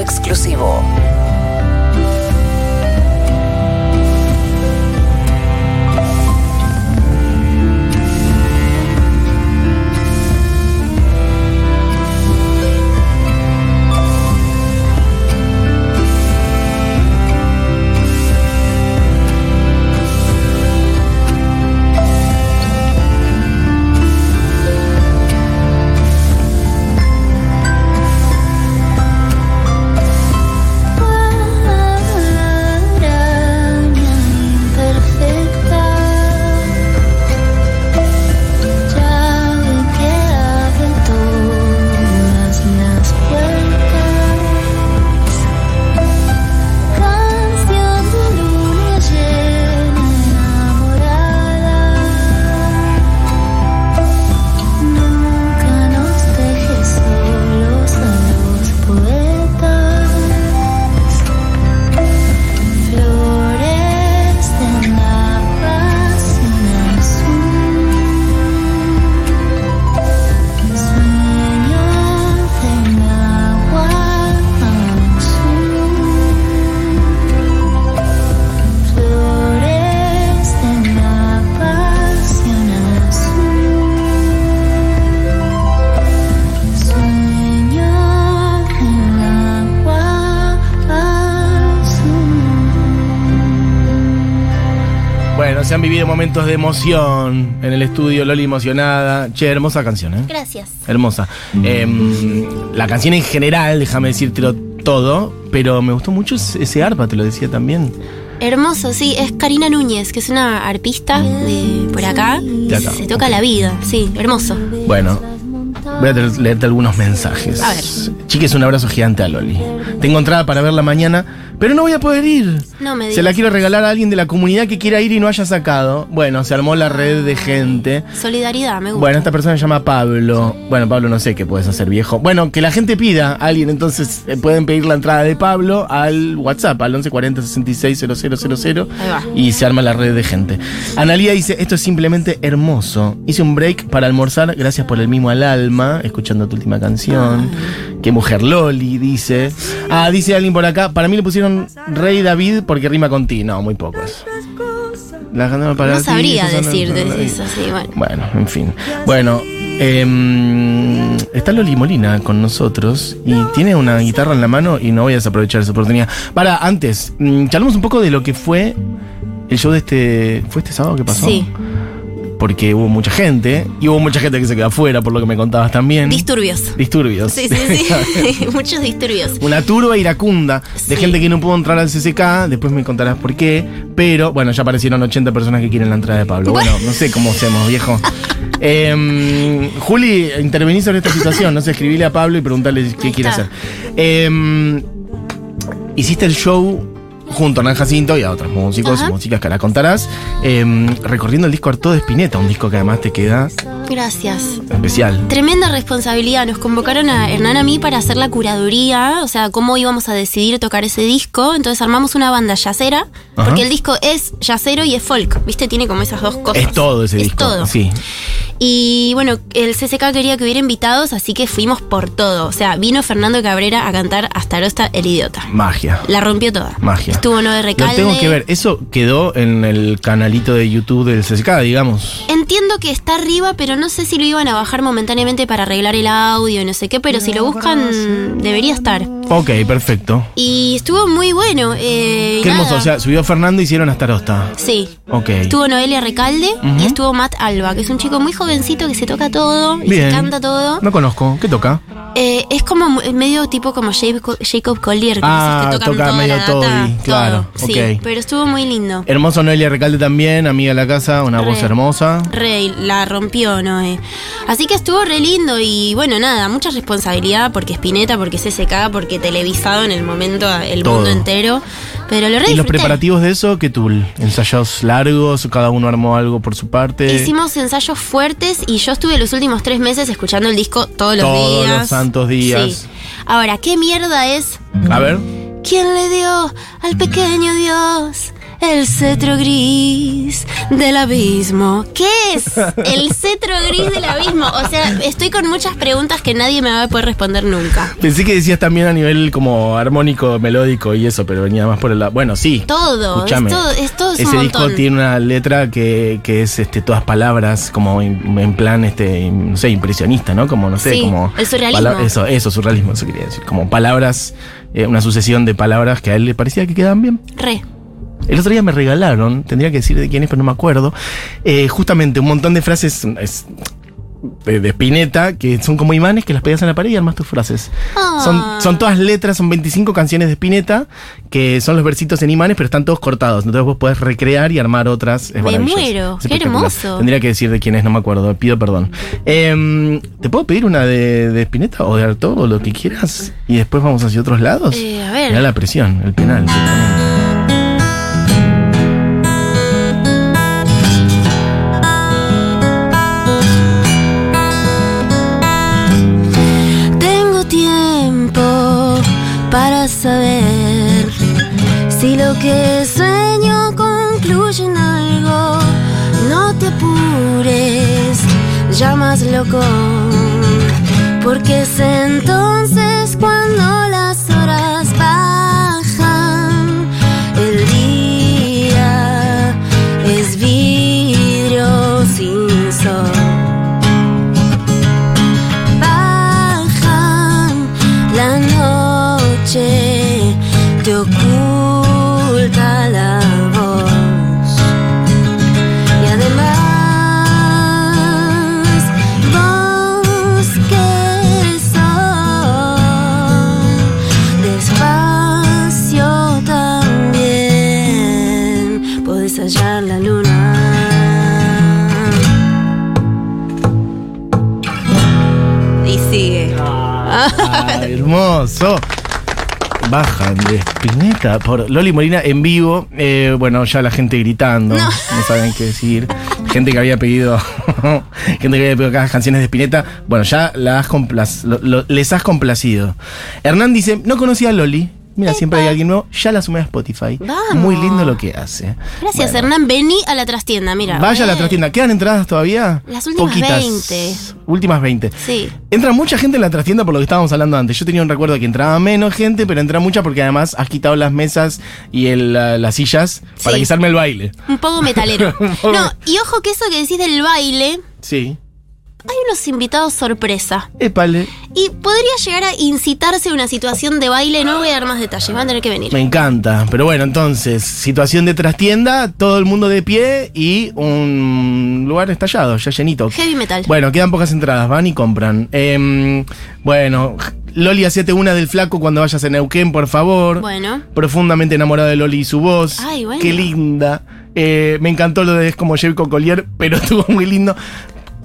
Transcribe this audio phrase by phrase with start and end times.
[95.72, 99.31] se han vivido momentos de emoción en el estudio, Loli emocionada.
[99.34, 100.25] Che, hermosa canción, ¿eh?
[100.27, 100.68] Gracias.
[100.86, 101.29] Hermosa.
[101.64, 102.44] Em,
[102.75, 107.24] la canción en general, déjame decírtelo todo, pero me gustó mucho ese arpa, te lo
[107.24, 107.94] decía también.
[108.42, 112.42] Hermoso, sí, es Karina Núñez, que es una arpista de por acá.
[112.42, 114.57] De acá, Se toca la vida, sí, hermoso.
[114.88, 115.22] Bueno,
[116.01, 117.62] voy a te- leerte algunos mensajes.
[117.62, 117.86] A ver.
[118.27, 119.57] Chiques, un abrazo gigante a Loli.
[120.01, 122.58] Tengo entrada para verla mañana, pero no voy a poder ir.
[122.80, 123.24] No me Se digas.
[123.26, 126.08] la quiero regalar a alguien de la comunidad que quiera ir y no haya sacado.
[126.10, 128.04] Bueno, se armó la red de gente.
[128.20, 129.00] Solidaridad, me gusta.
[129.00, 130.56] Bueno, esta persona se llama Pablo.
[130.70, 132.18] Bueno, Pablo, no sé qué puedes hacer, viejo.
[132.20, 135.86] Bueno, que la gente pida a alguien, entonces eh, pueden pedir la entrada de Pablo
[135.90, 139.22] al WhatsApp, al 1140 66 000 Ahí va.
[139.36, 140.58] y se arma la red de gente.
[140.96, 143.18] Analía dice, esto es simplemente hermoso.
[143.28, 147.52] Hice un break para almorzar, gracias por el mimo al alma, escuchando tu última canción.
[148.02, 149.52] Qué mujer Loli, dice.
[149.92, 151.50] Ah, dice alguien por acá, para mí le pusieron
[151.94, 153.44] Rey David porque rima con ti.
[153.44, 154.25] No, muy poco eso.
[155.33, 157.90] La ganó para no ti, sabría son- decirte son- eso, sí, bueno.
[157.96, 158.74] bueno, en fin.
[159.05, 164.92] Bueno, em, está Loli Molina con nosotros y tiene una guitarra en la mano y
[164.92, 166.07] no voy a desaprovechar esa oportunidad.
[166.33, 168.75] Para, antes, mm, charlamos un poco de lo que fue
[169.50, 170.44] el show de este.
[170.50, 171.25] ¿Fue este sábado que pasó?
[171.27, 171.46] Sí.
[172.42, 175.27] Porque hubo mucha gente y hubo mucha gente que se quedó afuera, por lo que
[175.27, 176.10] me contabas también.
[176.10, 176.75] Disturbios.
[176.75, 177.32] Disturbios.
[177.32, 178.48] Sí, sí, sí.
[178.51, 179.34] Muchos disturbios.
[179.42, 181.00] Una turba iracunda de Sí.
[181.00, 183.64] gente que no pudo entrar al CCK, después me contarás por qué,
[183.96, 186.51] pero bueno, ya aparecieron 80 personas que quieren la entrada de Pablo.
[186.51, 188.00] Bueno, no sé cómo hacemos, viejo.
[188.60, 193.14] Em, Juli, intervení sobre esta situación, no sé, escribile a Pablo y preguntarle qué Ahí
[193.14, 193.44] quiere está.
[193.44, 193.51] hacer.
[193.98, 194.82] Em,
[195.96, 196.84] hiciste el show
[197.33, 199.09] junto a Nan Jacinto y a otros músicos Ajá.
[199.09, 200.07] y músicas que ahora contarás,
[200.44, 203.50] em, recorriendo el disco Arto de Spinetta, un disco que además te queda
[203.89, 204.59] Gracias.
[204.70, 205.27] especial.
[205.27, 206.46] Tremenda responsabilidad.
[206.46, 210.13] Nos convocaron a Hernán a mí para hacer la curaduría, o sea, cómo íbamos a
[210.13, 211.55] decidir tocar ese disco.
[211.55, 213.48] Entonces armamos una banda yacera, Ajá.
[213.48, 215.67] porque el disco es yacero y es folk, ¿viste?
[215.67, 216.63] Tiene como esas dos cosas.
[216.63, 217.37] Es todo ese Es disco.
[217.37, 217.65] todo.
[217.65, 217.89] Sí.
[218.64, 222.46] Y bueno, el CCK quería que hubiera invitados, así que fuimos por todo.
[222.46, 225.44] O sea, vino Fernando Cabrera a cantar hasta Arosta el idiota.
[225.52, 226.00] Magia.
[226.08, 226.78] La rompió toda.
[226.80, 227.14] Magia.
[227.14, 227.96] Estuvo Noé Lo Recalde.
[227.96, 228.46] tengo que ver.
[228.48, 232.24] Eso quedó en el canalito de YouTube del CSK, digamos.
[232.28, 235.96] Entiendo que está arriba, pero no sé si lo iban a bajar momentáneamente para arreglar
[235.96, 239.02] el audio y no sé qué, pero si lo buscan, debería estar.
[239.30, 240.24] Ok, perfecto.
[240.36, 241.74] Y estuvo muy bueno.
[241.76, 242.66] eh, Qué hermoso.
[242.72, 242.78] nada.
[242.80, 244.52] O sea, subió Fernando y hicieron hasta Arosta.
[244.58, 244.88] Sí.
[245.10, 245.30] Ok.
[245.30, 249.05] Estuvo Noelia Recalde y estuvo Matt Alba, que es un chico muy jovencito que se
[249.05, 250.09] toca todo y Bien.
[250.09, 250.79] se canta todo.
[250.81, 251.37] No conozco.
[251.40, 251.79] ¿Qué toca?
[252.16, 256.05] Eh, es como mu- medio tipo como Jacob, Collier, que Ah, esos que tocan toca
[256.09, 256.64] toda medio la data, todo.
[257.05, 259.03] claro, Sí, pero estuvo muy lindo.
[259.07, 261.46] Hermoso Noelia Recalde también, amiga de la casa, una Re.
[261.46, 262.22] voz hermosa.
[262.31, 263.98] Re, la rompió, Noé.
[264.50, 269.18] Así que estuvo re lindo y bueno, nada, mucha responsabilidad porque Spinetta, porque CSK, porque
[269.18, 270.96] televisado en el momento el Todo.
[270.96, 271.61] mundo entero.
[272.09, 273.57] Pero lo re ¿Y los preparativos de eso?
[273.57, 274.05] ¿Qué tool?
[274.20, 275.48] ¿Ensayos largos?
[275.50, 277.14] ¿Cada uno armó algo por su parte?
[277.14, 281.25] Hicimos ensayos fuertes y yo estuve los últimos tres meses escuchando el disco todos los
[281.25, 281.80] Todos días.
[281.80, 282.72] los santos días.
[282.74, 282.88] Sí.
[283.25, 284.60] Ahora, ¿qué mierda es?
[284.90, 285.20] A ver.
[285.64, 291.84] ¿Quién le dio al pequeño Dios el cetro gris del abismo.
[291.94, 294.46] ¿Qué es el cetro gris del abismo?
[294.48, 297.96] O sea, estoy con muchas preguntas que nadie me va a poder responder nunca.
[298.00, 301.92] Pensé que decías también a nivel como armónico, melódico y eso, pero venía más por
[301.92, 302.12] el lado.
[302.12, 302.64] Bueno, sí.
[302.68, 303.50] Todo, Escúchame.
[303.52, 306.82] es todo, es todo es un Ese disco tiene una letra que, que es este,
[306.82, 310.48] todas palabras, como en, en plan, este, no sé, impresionista, ¿no?
[310.48, 311.34] Como, no sé, Sí, como.
[311.38, 312.00] el surrealismo.
[312.00, 313.44] Eso, eso, surrealismo, eso quería decir.
[313.44, 314.34] Como palabras,
[314.74, 317.20] eh, una sucesión de palabras que a él le parecía que quedaban bien.
[317.36, 317.62] Re.
[318.27, 320.94] El otro día me regalaron, tendría que decir de quién es, pero no me acuerdo.
[321.44, 323.46] eh, justamente un montón de frases es,
[324.46, 327.16] de, de Spinetta que son como imanes que las pegas en la pared y armas
[327.16, 327.72] tus frases.
[327.96, 328.22] Ah.
[328.24, 330.86] Son, son todas letras, son 25 canciones de Spinetta
[331.31, 333.46] que son los versitos en imanes, pero están todos cortados.
[333.46, 335.31] Entonces vos podés recrear y armar otras.
[335.31, 336.98] Es Me muero, Es qué hermoso.
[336.98, 338.92] Tendría que decir de quién es, no me acuerdo, pido perdón.
[339.25, 343.34] Em, ¿Te puedo pedir una de, de Spinetta o de Artaud o lo que quieras?
[343.48, 344.75] Y después vamos hacia otros lados.
[344.77, 345.29] Eh, a ver.
[345.31, 346.46] Mirá la presión, el penal.
[360.01, 361.05] Saber
[361.90, 365.59] si lo que sueño concluye en algo.
[366.27, 368.18] No te apures,
[368.72, 369.61] ya más loco,
[371.24, 373.91] porque es entonces cuando
[417.79, 418.79] Ah, hermoso.
[419.90, 422.88] Bajan de Spinetta por Loli Molina en vivo.
[422.98, 424.75] Eh, bueno, ya la gente gritando.
[424.77, 424.90] No.
[425.27, 426.07] saben qué decir.
[426.51, 427.38] Gente que había pedido.
[428.40, 429.84] gente que había pedido cada canciones de Spinetta.
[430.07, 432.96] Bueno, ya la has complas- lo- lo- les has complacido.
[433.44, 434.90] Hernán dice: No conocía a Loli.
[435.16, 436.08] Mira, siempre hay alguien nuevo.
[436.12, 437.18] Ya la sumé a Spotify.
[437.20, 437.56] Vamos.
[437.56, 438.76] Muy lindo lo que hace.
[439.02, 439.48] Gracias, Bueno.
[439.48, 439.68] Hernán.
[439.68, 441.00] Vení a la trastienda, mira.
[441.00, 441.72] Vaya a la Eh, trastienda.
[441.72, 442.82] ¿Quedan entradas todavía?
[442.88, 443.60] Las últimas Poquitas.
[443.60, 444.16] 20.
[444.48, 445.12] Últimas 20.
[445.26, 445.50] Sí.
[445.70, 447.78] Entra mucha gente en la trastienda por lo que estábamos hablando antes.
[447.78, 450.70] Yo tenía un recuerdo de que entraba menos gente, pero entra mucha porque además has
[450.70, 453.62] quitado las mesas y el, la- las sillas para Sí.
[453.62, 454.32] que se arme el baile.
[454.48, 455.34] Un poco metalero.
[455.40, 458.38] Un poco- No, y ojo que eso que decís del baile, Sí.
[459.07, 460.70] Hay unos invitados sorpresa.
[460.79, 461.27] Épale.
[461.53, 464.44] Y podría llegar a incitarse a una situación de baile.
[464.46, 465.92] No voy a dar más detalles, van a tener que venir.
[465.92, 466.66] Me encanta.
[466.70, 472.57] Pero bueno, entonces, situación de trastienda, todo el mundo de pie y un lugar estallado,
[472.57, 473.09] ya llenito.
[473.09, 473.64] Heavy metal.
[473.68, 475.50] Bueno, quedan pocas entradas, van y compran.
[475.51, 476.25] Em,
[476.64, 477.18] bueno,
[477.53, 480.40] Loli, hacete una del flaco cuando vayas a Neuquén, por favor.
[480.42, 480.81] Bueno.
[480.94, 482.79] Profundamente enamorada de Loli y su voz.
[482.79, 483.22] Ay, bueno.
[483.22, 484.03] Qué linda.
[484.35, 487.55] Eh, me encantó lo de es como Jericho Collier, pero estuvo muy lindo.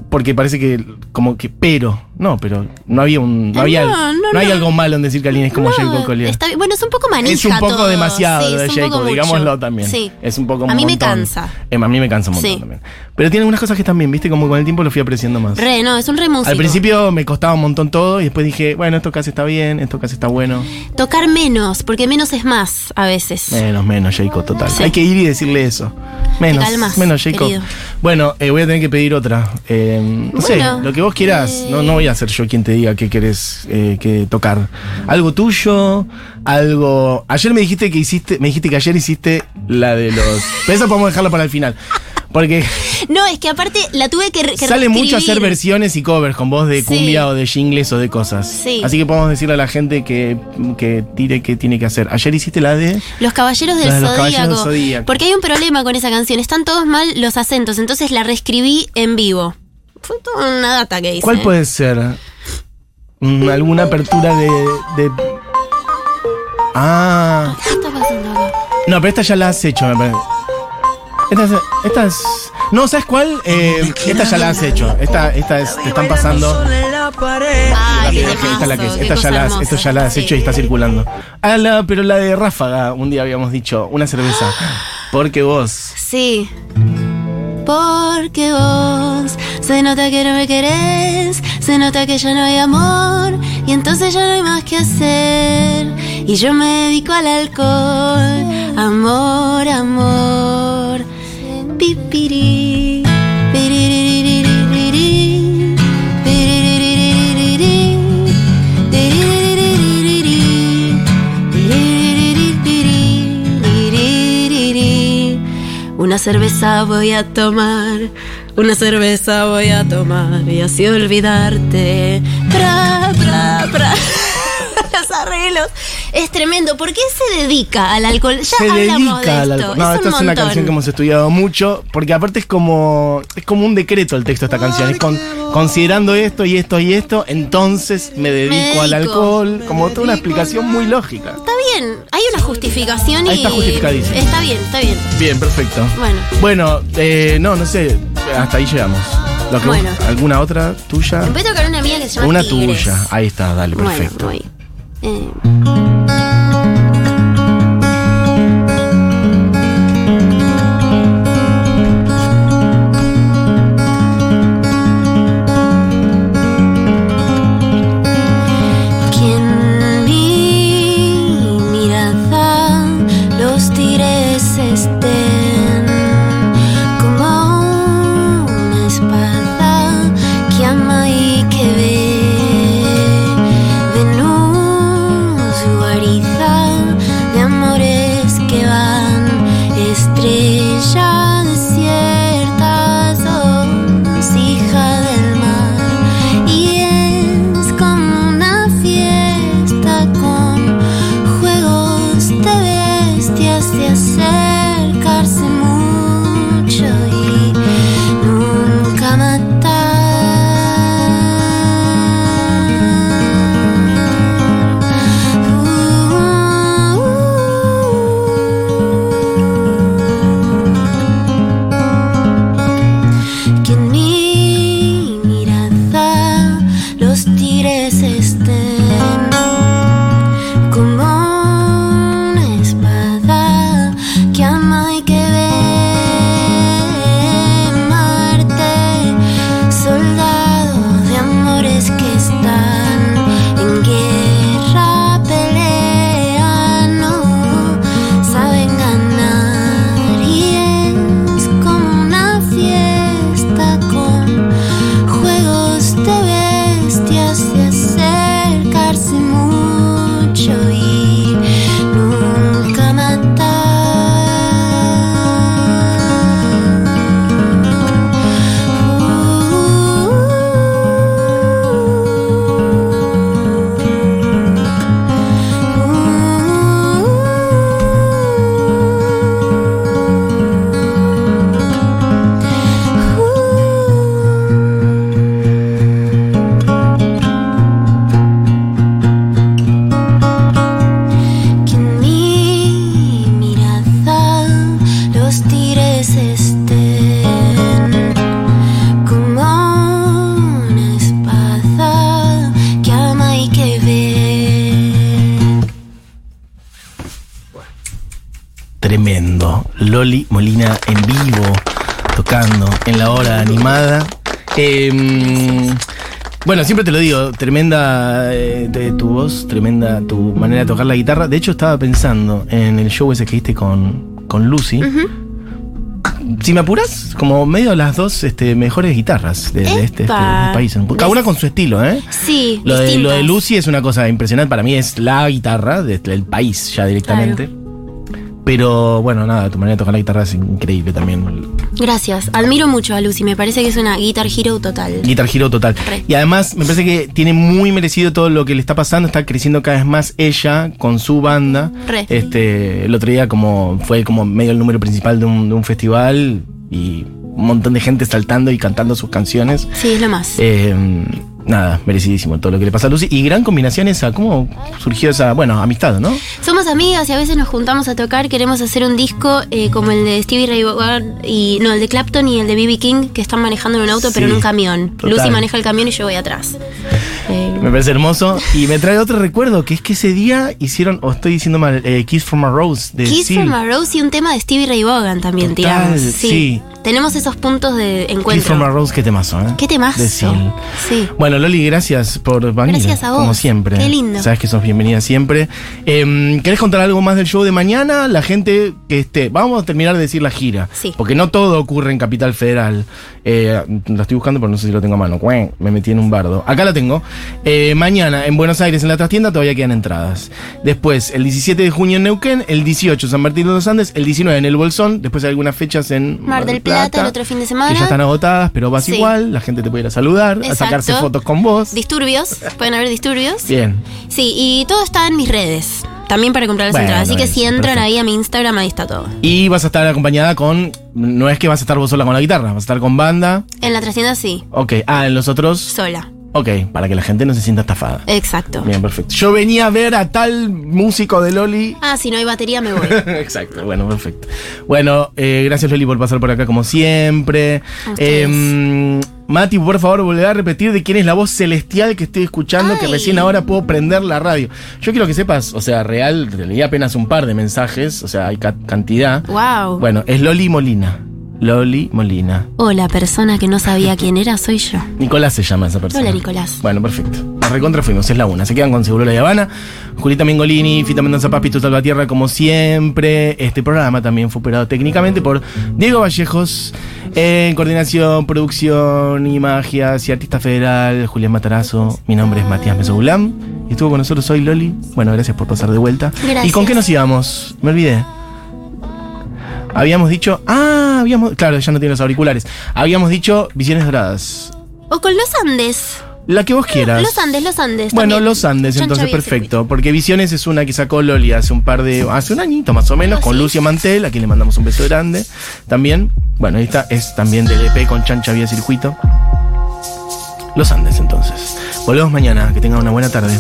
[0.08, 3.50] Porque parece que, como que, pero, no, pero no había un.
[3.52, 4.52] No, Eh, había, no, no, no, hay no.
[4.54, 6.30] algo malo en decir que alguien es como No, Jericho Collier.
[6.30, 6.46] está.
[6.56, 7.88] Bueno, es un poco manija Es un poco todo.
[7.88, 9.04] demasiado Sí, de Jacob, mucho.
[9.06, 9.88] digámoslo también.
[9.90, 10.12] Sí.
[10.22, 11.08] Es un poco A mí me montón.
[11.08, 11.52] cansa.
[11.70, 12.58] Em, a mí me cansa un montón Sí.
[12.60, 12.80] también.
[13.16, 14.30] Pero tiene algunas cosas que están bien, ¿viste?
[14.30, 15.58] Como con el tiempo lo fui apreciando más.
[15.58, 16.50] Re, no, es un re músico.
[16.50, 19.80] Al principio me costaba un montón todo y después dije, bueno, esto casi está bien,
[19.80, 20.62] esto casi está bueno.
[20.96, 23.50] Tocar menos, porque menos es más a veces.
[23.52, 24.70] Menos, menos, Jacob, total.
[24.80, 25.92] Hay que ir y decirle eso.
[26.40, 27.48] Menos, calmas, menos, Jacob.
[27.48, 27.62] querido.
[28.02, 29.50] Bueno, eh, voy a tener que pedir otra.
[29.68, 31.50] Eh, no Bueno, sé, lo que vos quieras.
[31.50, 31.68] eh.
[31.70, 34.68] No, no voy a ser yo quien te diga qué querés eh, que tocar.
[35.06, 36.06] Algo tuyo,
[36.44, 37.24] algo.
[37.28, 40.42] Ayer me dijiste que hiciste, me dijiste que ayer hiciste la de los.
[40.66, 41.74] Pero eso podemos dejarlo para el final.
[42.32, 42.62] Porque
[43.08, 46.50] No, es que aparte la tuve que, que sale mucho hacer versiones y covers con
[46.50, 46.86] voz de Sí.
[46.86, 48.50] cumbia o de jingles o de cosas.
[48.50, 48.82] Sí.
[48.84, 50.36] Así que podemos decirle a la gente que,
[50.76, 52.08] que tire qué tiene que hacer.
[52.10, 53.00] Ayer hiciste la de.
[53.20, 54.16] Los caballeros del de los Zodíaco.
[54.16, 55.06] Caballeros del Zodíaco.
[55.06, 56.38] Porque hay un problema con esa canción.
[56.38, 57.78] Están todos mal los acentos.
[57.78, 59.54] Entonces la reescribí en vivo.
[60.02, 61.22] Fue toda una data que hice.
[61.22, 61.98] ¿Cuál puede ser?
[63.20, 64.48] Mm, ¿Alguna apertura de,
[64.96, 65.10] de-
[66.74, 67.56] Ah.
[67.64, 68.52] ¿Qué está pasando acá?
[68.86, 70.16] No, pero esta ya la has hecho, me parece.
[71.30, 71.50] Esta es.
[71.84, 72.22] Esta es-
[72.72, 73.40] no, ¿sabes cuál?
[73.44, 74.94] Eh, esta ya la has hecho.
[75.00, 76.62] Esta, esta es, te están pasando.
[76.68, 78.96] Ay, Esta es la que es.
[78.96, 81.04] Esta ya la esto ya la has hecho y está circulando.
[81.42, 84.46] Ah, la- pero la de Ráfaga, un día habíamos dicho, una cerveza.
[85.12, 85.70] Porque vos.
[85.70, 86.50] Sí.
[87.66, 93.36] Porque vos se nota que no me querés, se nota que ya no hay amor
[93.66, 95.92] y entonces ya no hay más que hacer.
[96.26, 101.04] Y yo me dedico al alcohol, amor, amor.
[101.76, 102.75] Pipiri,
[116.16, 118.00] Una cerveza voy a tomar,
[118.56, 122.22] una cerveza voy a tomar y así olvidarte.
[122.50, 123.94] Pra, pra, pra.
[125.00, 125.68] Los arreglos.
[126.12, 126.76] Es tremendo.
[126.76, 128.38] ¿Por qué se dedica al alcohol?
[128.38, 129.78] Ya se hablamos dedica de al alcohol.
[129.78, 133.22] No, es esta un es una canción que hemos estudiado mucho, porque aparte es como
[133.34, 134.90] es como un decreto el texto de esta canción.
[134.90, 135.18] Es con-
[135.52, 139.12] considerando esto y esto y esto, entonces me dedico al dedico.
[139.12, 139.64] alcohol.
[139.68, 141.30] Como toda una explicación muy lógica.
[141.36, 143.30] Está bien, hay una justificación y.
[143.30, 144.16] Ahí está justificadísimo.
[144.16, 144.98] Está bien, está bien.
[145.18, 145.82] Bien, perfecto.
[145.98, 146.20] Bueno.
[146.40, 147.96] Bueno, eh, no, no sé,
[148.36, 148.98] hasta ahí llegamos.
[149.52, 149.90] Lo que vos- Bueno.
[150.08, 151.20] ¿Alguna otra tuya?
[151.32, 152.82] Voy a tocar una mía que se llama Una Tigres.
[152.84, 153.06] tuya.
[153.10, 154.24] Ahí está, dale, perfecto.
[154.26, 154.55] Bueno, voy.
[155.08, 155.30] Eh,
[155.62, 155.85] Que
[316.46, 320.86] bueno, siempre te lo digo, tremenda eh, de tu voz, tremenda tu manera de tocar
[320.86, 321.28] la guitarra.
[321.28, 324.80] De hecho, estaba pensando en el show ese que hiciste con, con Lucy.
[326.42, 330.06] Si me apuras, como medio de las dos este, mejores guitarras de, de este, este,
[330.06, 330.76] país.
[330.96, 332.00] Cada una con su estilo, ¿eh?
[332.10, 333.22] Sí, Lo de, lo de.
[333.22, 334.48] Lucy es una cosa impresionante.
[334.50, 337.48] Para mí es la guitarra de- del país ya directamente.
[338.46, 341.48] Pero bueno, nada, tu manera de tocar la guitarra es increíble también.
[341.72, 345.02] Gracias, admiro mucho a Lucy, me parece que es una guitar hero total.
[345.02, 345.74] Guitar Hero total.
[345.74, 346.04] Re.
[346.06, 349.08] Y además me parece que tiene muy merecido todo lo que le está pasando.
[349.08, 351.72] Está creciendo cada vez más ella con su banda.
[351.88, 352.06] Re.
[352.08, 355.64] Este, el otro día como fue como medio el número principal de un, de un
[355.64, 359.66] festival y un montón de gente saltando y cantando sus canciones.
[359.74, 360.36] Sí, es lo más.
[360.38, 360.72] Eh,
[361.46, 363.08] nada, merecidísimo todo lo que le pasa a Lucy.
[363.10, 366.16] Y gran combinación esa, ¿cómo surgió esa, bueno, amistad, ¿no?
[366.42, 368.28] Somos amigas y a veces nos juntamos a tocar.
[368.28, 371.88] Queremos hacer un disco eh, como el de Stevie Ray Vaughan y no el de
[371.88, 372.78] Clapton y el de B.B.
[372.78, 374.96] King que están manejando en un auto pero en un camión.
[374.96, 375.10] total.
[375.16, 376.56] Lucy maneja el camión y yo voy atrás.
[377.30, 377.52] Eh.
[377.62, 378.38] Me parece hermoso.
[378.54, 381.80] Y me trae otro recuerdo, que es que ese día hicieron, o estoy diciendo mal,
[381.84, 384.66] eh, Kiss from a Rose de Kiss from a Rose y un tema de Stevie
[384.66, 386.00] Ray Vaughan también Total, tiramos.
[386.00, 386.62] sí.
[386.86, 388.46] Tenemos esos puntos de encuentro.
[388.46, 389.54] from a Rose, qué temazo, ¿eh?
[389.58, 390.00] Qué temazo.
[390.00, 390.54] De Seal.
[390.88, 391.08] Sí.
[391.18, 392.76] Bueno, Loli, gracias por venir.
[392.76, 393.22] Gracias a vos.
[393.22, 393.76] Como siempre.
[393.76, 394.22] Qué lindo.
[394.22, 395.48] Sabes que sos bienvenida siempre.
[395.84, 398.06] Em, ¿Querés contar algo más del show de mañana?
[398.06, 399.30] La gente que esté.
[399.30, 400.68] Vamos a terminar de decir la gira.
[400.72, 400.94] Sí.
[400.96, 402.84] Porque no todo ocurre en Capital Federal.
[403.24, 405.18] Eh, la estoy buscando, pero no sé si lo tengo a mano.
[405.58, 406.44] Me metí en un bardo.
[406.46, 407.02] Acá la tengo.
[407.44, 410.30] Eh, mañana en Buenos Aires, en la trastienda, todavía quedan entradas.
[410.62, 414.04] Después, el 17 de junio en Neuquén, el 18 San Martín de los Andes, el
[414.04, 415.02] 19 en el Bolsón.
[415.02, 417.72] Después hay algunas fechas en Mar del Plata, el otro fin de semana.
[417.72, 418.94] Que ya están agotadas, pero vas Sí.
[418.94, 419.32] igual.
[419.32, 421.72] La gente te puede ir a saludar, a sacarse fotos con vos.
[421.72, 423.46] Disturbios, pueden haber disturbios.
[423.48, 423.76] Bien.
[424.08, 425.84] Sí, y todo está en mis redes.
[426.08, 427.08] También para comprar las Bueno, entradas.
[427.08, 427.80] Así que si entran perfecto.
[427.82, 429.06] ahí a mi Instagram, ahí está todo.
[429.22, 430.70] Y vas a estar acompañada con.
[430.94, 432.96] No es que vas a estar vos sola con la guitarra, vas a estar con
[432.96, 433.42] banda.
[433.60, 434.74] En la trastienda sí, Ok.
[434.86, 435.58] Ah, en los otros.
[435.60, 436.10] sola.
[436.38, 438.02] Ok, para que la gente no se sienta estafada.
[438.06, 438.62] Exacto.
[438.62, 439.14] Bien, perfecto.
[439.14, 441.76] Yo venía a ver a tal músico de Loli.
[441.80, 442.86] Ah, si no hay batería me voy.
[443.06, 444.28] Exacto, bueno, perfecto.
[444.66, 447.62] Bueno, eh, gracias Loli por pasar por acá como siempre.
[447.98, 452.22] Eh, Mati, por favor, volver a repetir de quién es la voz celestial que estoy
[452.22, 454.48] escuchando, que recién ahora puedo prender la radio.
[454.80, 458.28] Yo quiero que sepas, o sea, real, leí apenas un par de mensajes, o sea,
[458.28, 459.24] hay ca- cantidad.
[459.26, 459.80] wow.
[459.80, 461.00] Bueno, es Loli Molina.
[461.40, 462.48] Loli Molina.
[462.56, 464.78] O la persona que no sabía quién era soy yo.
[464.98, 466.02] Nicolás se llama esa persona.
[466.02, 466.58] Hola, Nicolás.
[466.62, 467.18] Bueno, perfecto.
[467.40, 468.44] La recontra fuimos, es la una.
[468.44, 469.48] Se quedan con Seguro La Habana.
[469.98, 473.36] Julita Mengolini, Fita Mendoza Papito Salvatierra, como siempre.
[473.44, 475.42] Este programa también fue operado técnicamente por
[475.76, 476.74] Diego Vallejos.
[477.14, 482.00] En coordinación, producción, imagias y artista federal, Julián Matarazo.
[482.06, 483.32] Mi nombre es Matías Mesogulam.
[483.68, 484.74] Y estuvo con nosotros hoy Loli.
[484.94, 486.12] Bueno, gracias por pasar de vuelta.
[486.22, 486.46] Gracias.
[486.46, 487.56] ¿Y con qué nos íbamos?
[487.62, 488.04] Me olvidé.
[489.76, 490.40] Habíamos dicho.
[490.46, 491.34] Ah, habíamos.
[491.34, 492.46] Claro, ya no tiene los auriculares.
[492.74, 494.50] Habíamos dicho Visiones Doradas.
[494.90, 495.98] O con los Andes.
[496.26, 497.02] La que vos quieras.
[497.02, 497.92] Los Andes, los Andes.
[497.92, 498.24] Bueno, también.
[498.24, 499.66] los Andes, entonces perfecto.
[499.68, 502.04] Porque Visiones es una que sacó Loli hace un par de.
[502.10, 503.38] hace un añito más o menos, Ah, con sí.
[503.42, 505.24] Lucio Mantel, a quien le mandamos un beso grande.
[505.68, 506.10] También.
[506.38, 508.96] Bueno, esta es también del EP con Chancha Vía Circuito.
[510.56, 511.56] Los Andes, entonces.
[511.86, 512.50] Volvemos mañana.
[512.52, 513.38] Que tengan una buena tarde.